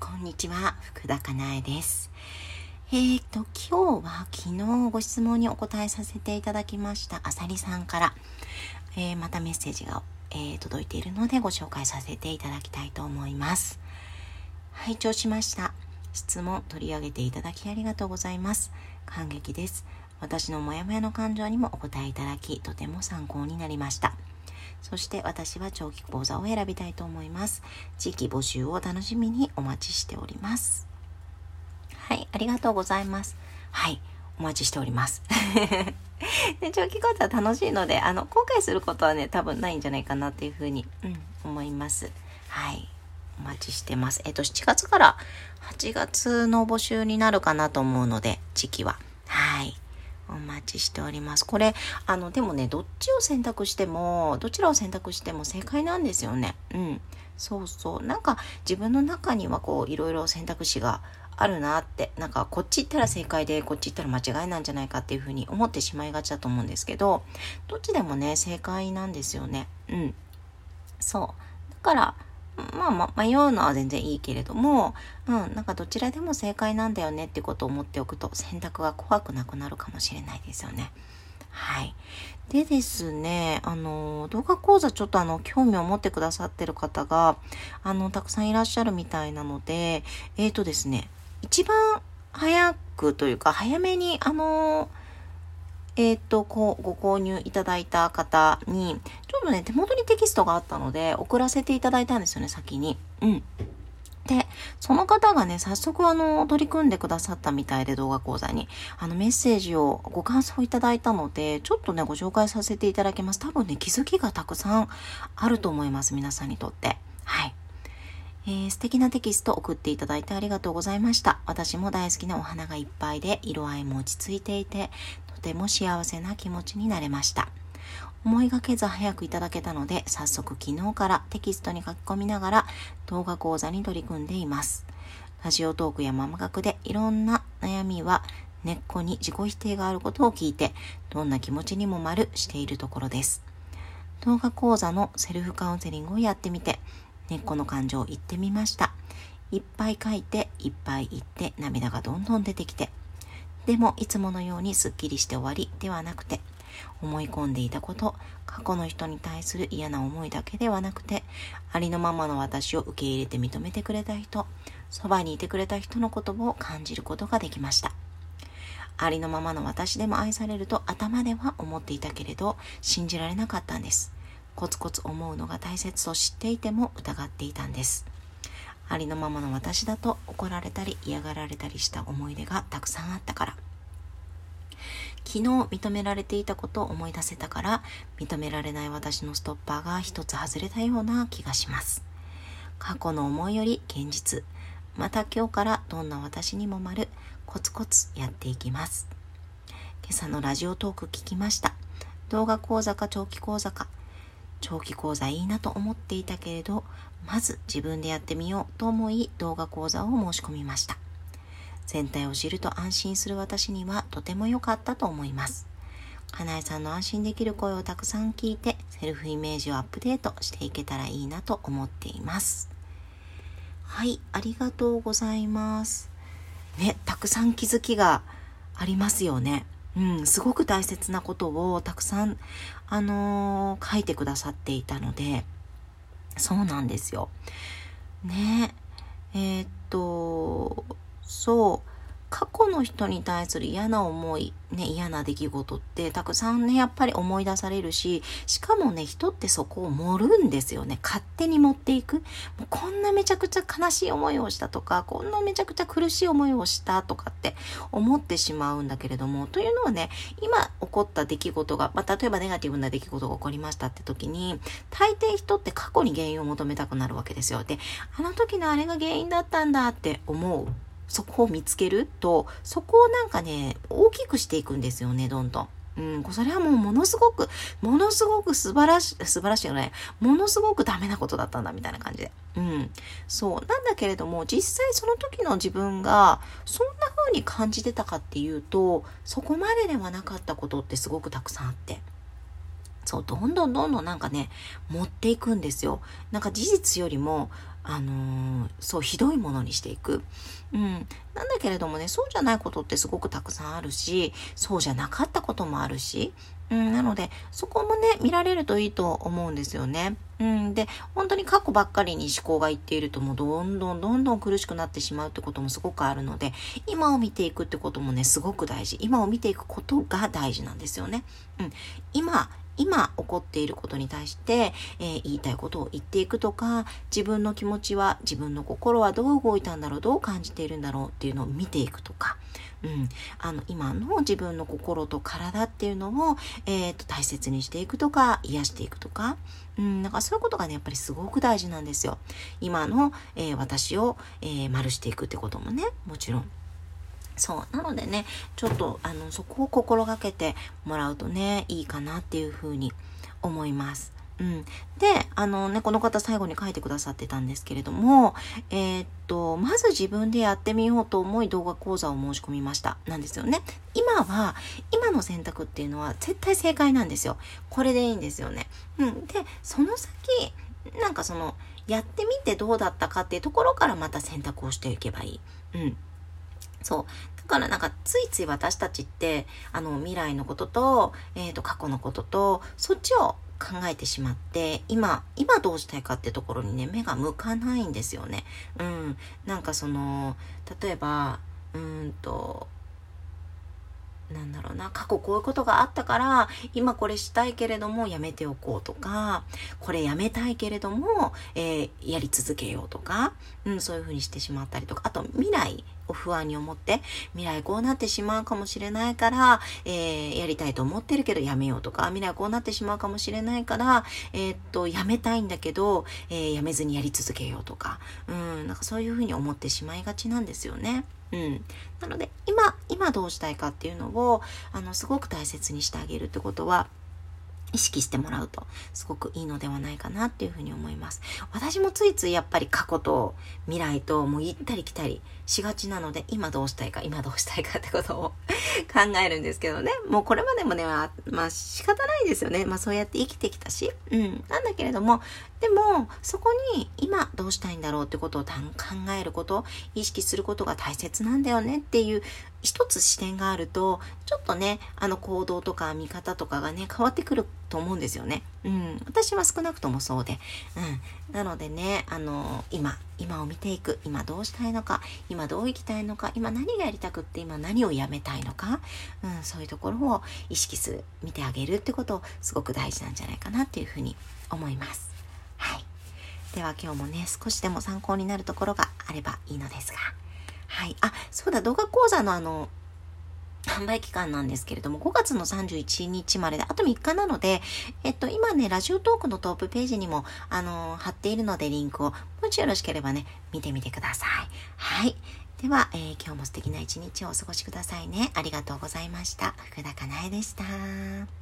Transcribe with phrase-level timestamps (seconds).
[0.00, 2.10] こんにちは、福田かなえです。
[2.90, 8.14] えーと、今日は昨日ご質問にお答えさせていただきましたあさりさんから、
[8.96, 13.78] えーまたメッセージが、えー届いているのでご紹介させていただきたいと思います。
[14.72, 15.74] 拝聴しました。
[16.14, 18.72] 質問取り上げていただきありがとうございます。
[19.04, 19.84] 感激です。
[20.18, 24.14] 私のモヤモヤの感情にもお答えいただき、とても参考になりました。
[24.82, 27.62] そして私は長期講座を選びたいと思います。
[27.98, 30.86] 地域募集を楽しみにお待ちしております。
[31.92, 33.36] はい、ありがとうございます。
[33.70, 34.00] はい、
[34.38, 35.22] お待ちしております。
[36.60, 42.10] で長期講座楽しいので、あの、後悔することはね、多分ないんじゃないかなっていうふうに、うん、思います。
[42.48, 42.88] はい。
[43.38, 44.20] お待ちしてます。
[44.24, 45.16] えっと、7月から
[45.72, 48.98] 8月の募集になるかなと思うので、時期は。
[50.30, 51.44] お待ちしております。
[51.44, 51.74] これ、
[52.06, 56.54] あの、でもね、どっちを選択しても、どちらを選択しても正解なんですよね。
[56.74, 57.00] うん。
[57.36, 58.02] そうそう。
[58.04, 58.36] なんか、
[58.68, 61.00] 自分の中にはこう、いろいろ選択肢が
[61.36, 67.22] あるなって、なんか、こっち行ったら正解で、こっち行ったら間違いなんじゃないかっていうふうに思ってしまいがちだと思うんですけど、
[67.66, 69.68] どっちでもね、正解なんですよね。
[69.88, 70.14] うん。
[70.98, 71.34] そ
[71.70, 71.72] う。
[71.72, 72.14] だから、
[72.76, 74.94] まあ、ま、迷うのは全然いいけれども、
[75.26, 80.90] うん、なんかどちらでも正解なんだよねってことを思っておくと選択が怖くなくなるかもしれないですよね。
[81.50, 81.94] はい。
[82.48, 87.36] でですね、あの、動画講座ちょっとあの、興味を持ってくださってる方が、
[87.84, 90.02] あの、たくさんいらっしゃるみたいなので、
[90.36, 91.08] えーとですね、
[91.42, 94.88] 一番早くというか、早めに、あの、
[96.00, 98.98] えっ、と、こう、ご購入いただいた方に、
[99.28, 102.96] ちょっとね、手元にテキストがあったので、送らせていただいたんですよね、先に。
[103.20, 103.42] うん。
[104.26, 104.46] で、
[104.80, 108.66] その方がね、早速あの、取り組んでくださったみたいで動画講座に、
[108.98, 113.38] あの、メッセージをご感想いただいたので、ちょっとね、ご紹介させていただきます。
[113.38, 114.88] 多分ね、気づきがたくさん
[115.36, 116.96] あると思います、皆さんにとって。
[117.24, 117.54] はい。
[118.46, 121.40] えー素敵なテキスト送っていただいてありがとうございました。
[121.44, 124.90] 私も大好きなお花がいっぱいで、色合いも落ち着いていて、
[125.40, 127.48] とても幸せな気持ちになれました。
[128.26, 132.66] 思いがけず早くいただけたので、早速昨日からテキストに書き込みながら
[133.06, 134.84] 動画講座に取り組んでいます。
[135.42, 138.22] ラジオトークやママ学でいろんな悩みは
[138.62, 140.74] 根っこに自己否定があることを聞いて、
[141.08, 143.42] どんな気持ちにも丸しているところです。
[144.20, 146.78] 動画講座のセルフカウンセリングをやってみて、
[147.30, 148.92] 根っこの感情を言ってみました。
[149.50, 152.90] いっぱい書いて、いっぱい言って、涙がどんどん出てきて、
[153.70, 156.40] でもいつものようにすっきりして終わりではなくて、
[157.00, 161.22] 思い込んでいたこと、過去の人に対する嫌な思いだけではなくて、
[161.72, 164.44] ありのままの私を受け入れて認めてくれた人、
[164.90, 167.92] そばにいてくれた人の言葉を感じることができました。
[168.98, 174.12] ありのままの私でも愛されると頭では思っていたけれど、信じられなかったんです。
[174.56, 178.04] コツコツ思うのが大切と知っていても疑っていたんです。
[178.90, 183.56] ありのままの私だと怒られたり嫌がられたりした思い出がたくさんあったから。
[185.24, 187.82] 昨日認められていたことを思い出せたから、
[188.18, 192.02] 認められない私のストッパーが一つ外れたような気がします。
[192.80, 194.42] 過去の思いより現実。
[194.96, 197.06] また今日からどんな私にも丸、
[197.46, 199.06] コツコツやっていきます。
[200.02, 201.74] 今朝のラジオトーク聞きました。
[202.28, 203.86] 動画講座か長期講座か。
[204.60, 206.84] 長期講座いいなと思っていたけれど、
[207.26, 210.96] まず自分でやってみようと思い動画講座を申し込みました。
[211.86, 215.66] 全体を知ると安心する私にはとても良かったと思います。
[216.30, 222.70] かなえさんの安心できる声をたくさん聞いて、セルフイメージをアップデートしていけたらいいなと思っています。
[223.82, 226.08] はい、ありがとうございます。
[226.78, 228.22] ね、たくさん気づきが
[228.76, 229.66] ありますよね。
[229.96, 232.38] うん、すごく大切なことをたくさん、
[232.88, 235.44] あのー書いてくださっていたので、
[236.36, 237.28] そうなんですよ。
[238.24, 238.74] ね
[239.34, 240.84] えーっと、
[241.22, 241.89] そう、
[242.30, 251.00] 過去の人に対する嫌な思い、ね、嫌な出来事ってたくさんね、やっぱり思い出されるし、しかもね、人ってそこを盛るんですよね。
[251.02, 252.16] 勝手に持っていく。
[252.16, 252.22] も
[252.62, 257.56] うこんなめちゃくちゃ悲しい思いをしたとか、こんなめちゃくちゃ苦しい思いをしたとかって
[257.90, 260.08] 思ってしまうんだけれども、というのはね、
[260.40, 264.60] 今起こった出来事が、まあ、例えばネガティブな出来事が起こりましたって時に、
[264.90, 267.64] 大抵人って過去に原因を求めたくなるわけですよ。
[267.64, 267.80] で、
[268.16, 270.89] あの時のあれが原因だったんだって思う。
[271.10, 275.68] そこを見つけると、そこをなんかね、大きくしていくんですよね、どんどん。
[275.96, 277.48] うん、それはもうものすごく、
[277.82, 279.90] ものすごく素晴らしい、素晴らしいよね。
[280.20, 282.32] ものすごくダメなことだったんだ、みたいな感じで。
[282.56, 282.90] うん。
[283.26, 283.66] そう。
[283.66, 292.00] なんだけれども、実際その時の自分が、そんな風に感じてたかっていうと、そこまでではなかったことってすごくたくさんあって。
[293.04, 294.48] そう、どんどんどんどんなんかね、
[294.88, 296.00] 持っていくんですよ。
[296.30, 297.50] なんか事実よりも、
[297.82, 300.22] あのー、そう、ひどいものにしていく。
[300.72, 301.06] うん。
[301.34, 306.32] なんだけれどもね、そうじゃないことってすごくたくさんあるし、そうじゃなかったこともあるし、
[306.70, 310.16] うん、なので、そこもね、見られるといいと思うんですよね。
[310.38, 316.52] うん、で、本当に過去ばっかりに思考がいっているともうどんどんどんどん苦しくなってしまうってこともすごくあるので、
[316.86, 318.98] 今を見ていくってこともね、すごく大事。
[319.00, 321.24] 今を見ていくことが大事なんですよね。
[321.58, 321.72] うん。
[322.12, 332.36] 今、今起こっていることに対して、えー、言いたいことを言っていくとか、自分の気持ちは、自分の心はどう動いたんだろう、どう感じているんだろうっていうのを見ていくとか、
[332.82, 333.08] うん、
[333.38, 336.36] あの今の自分の心と体っていうのを、
[336.66, 339.36] えーと、大切にしていくとか癒していくとか、
[339.78, 342.18] うん、なんかそういうことがねやっぱりすごく大事なんですよ。
[342.60, 346.50] 今の、えー、私を、えー、丸していくってこともねもちろん。
[347.40, 347.76] そう。
[347.76, 348.26] なのでね、
[348.56, 350.54] ちょっと、あの、そこを心がけて
[350.84, 352.92] もらうとね、いいかなっていうふうに
[353.42, 354.12] 思います。
[354.38, 354.64] うん。
[354.98, 358.34] で、あのね、この方最後に書いてくださってたんですけれども、
[358.70, 362.98] えー、っと、まず自分でやってみようと思い動画講座を申し込みました。
[363.06, 363.62] なんですよね。
[363.94, 364.54] 今は、
[364.92, 367.38] 今の選択っていうのは絶対正解なんですよ。
[367.70, 368.66] これでいいんですよね。
[368.98, 369.26] うん。
[369.26, 370.10] で、その先、
[371.00, 371.54] なんかその、
[371.86, 375.40] やってみてどうだったかっていうところからまた選択をしていけばいい。
[375.74, 375.96] うん。
[376.82, 377.04] そう。
[377.36, 388.44] だからなんかついつい私たちって、あの未来のことと、えっ、ー、と過去のことと、そっちを考えてしまって、今、今どうしたいかってところにね、目が向かないんですよね。
[388.78, 389.16] うん。
[389.46, 390.36] なんかその、
[390.80, 391.40] 例えば、
[391.74, 392.66] うんと、
[394.32, 399.44] なんだろうな、過去こういうことがあったから、今これしたいけれどもやめておこうとか、
[399.80, 403.32] これやめたいけれども、えー、やり続けようとか、
[403.64, 407.00] うん、そういうふうにしてしまったりとか、あと未来を不安に思って、
[407.32, 417.98] 未来こうなってしまうかもしれないから、えー、やりたいと思ってるけどやめようとか、未来こうなってしまうかもしれないから、えー、っと、やめたいんだけど、えー、やめずにやり続けようとか、
[418.28, 421.04] うん、なんかそういうふうに思ってしまいがちなんですよね。
[421.32, 421.64] うん。
[422.00, 424.42] なので、今、今どうしたいかっていうのを、
[424.72, 426.88] あの、すごく大切にしてあげるってことは、
[427.72, 431.20] 意識してもらうとすごくいいのではないかなっていうふうに思います。
[431.52, 433.34] 私もついついやっぱり過去と
[433.66, 438.32] 未来ともう行ったり来たりしがちなので今どうしたいか今どうしたいかってことを
[438.92, 439.90] 考えるんですけどね。
[440.08, 441.10] もうこれまでもね、ま
[441.44, 442.64] あ仕方ないですよね。
[442.64, 443.90] まあそうやって生きてきたし。
[444.10, 444.44] うん。
[444.48, 445.20] なんだけれども、
[445.60, 448.50] でもそこに今どうしたいんだろうってことを考
[449.18, 449.64] えること、
[449.94, 452.22] 意識することが大切なんだよねっていう
[452.62, 458.42] 一つ視点があると、ちょっとね、あの行動とか見方とかがね、変わってくると思うんですよね。
[458.64, 459.02] うん。
[459.06, 460.38] 私は少なくともそうで。
[461.30, 461.34] うん。
[461.34, 463.98] なのでね、あの、今、今を見ていく。
[464.04, 465.00] 今どうしたいのか。
[465.28, 466.32] 今どう生きたいのか。
[466.34, 468.80] 今何がやりたくって、今何をやめたいのか。
[469.22, 469.42] うん。
[469.42, 474.16] そういうところを意識する、見てあげるってこと、すごく大事なんじゃないかなっていうふうに
[474.50, 475.10] 思います。
[475.56, 475.84] はい。
[476.54, 479.98] では今日もね、少しでも参考になるところがあればいいのですが。
[480.70, 480.96] はい。
[481.00, 482.68] あ、そうだ、動画講座のあの、
[483.64, 487.60] 販売期間なんですけれども、5月の31日までで、あと3日なので、
[488.04, 494.28] えっと、今ね、ラジオトークのトップページにも、あの貼っているので、リンクを、もしよろしければね、見てみてください。
[494.76, 495.16] はい。
[495.60, 498.30] では、えー、今日も素敵な一日をお過ごしくださいね。
[498.34, 499.54] ありがとうございました。
[499.70, 501.39] 福田かなえでした。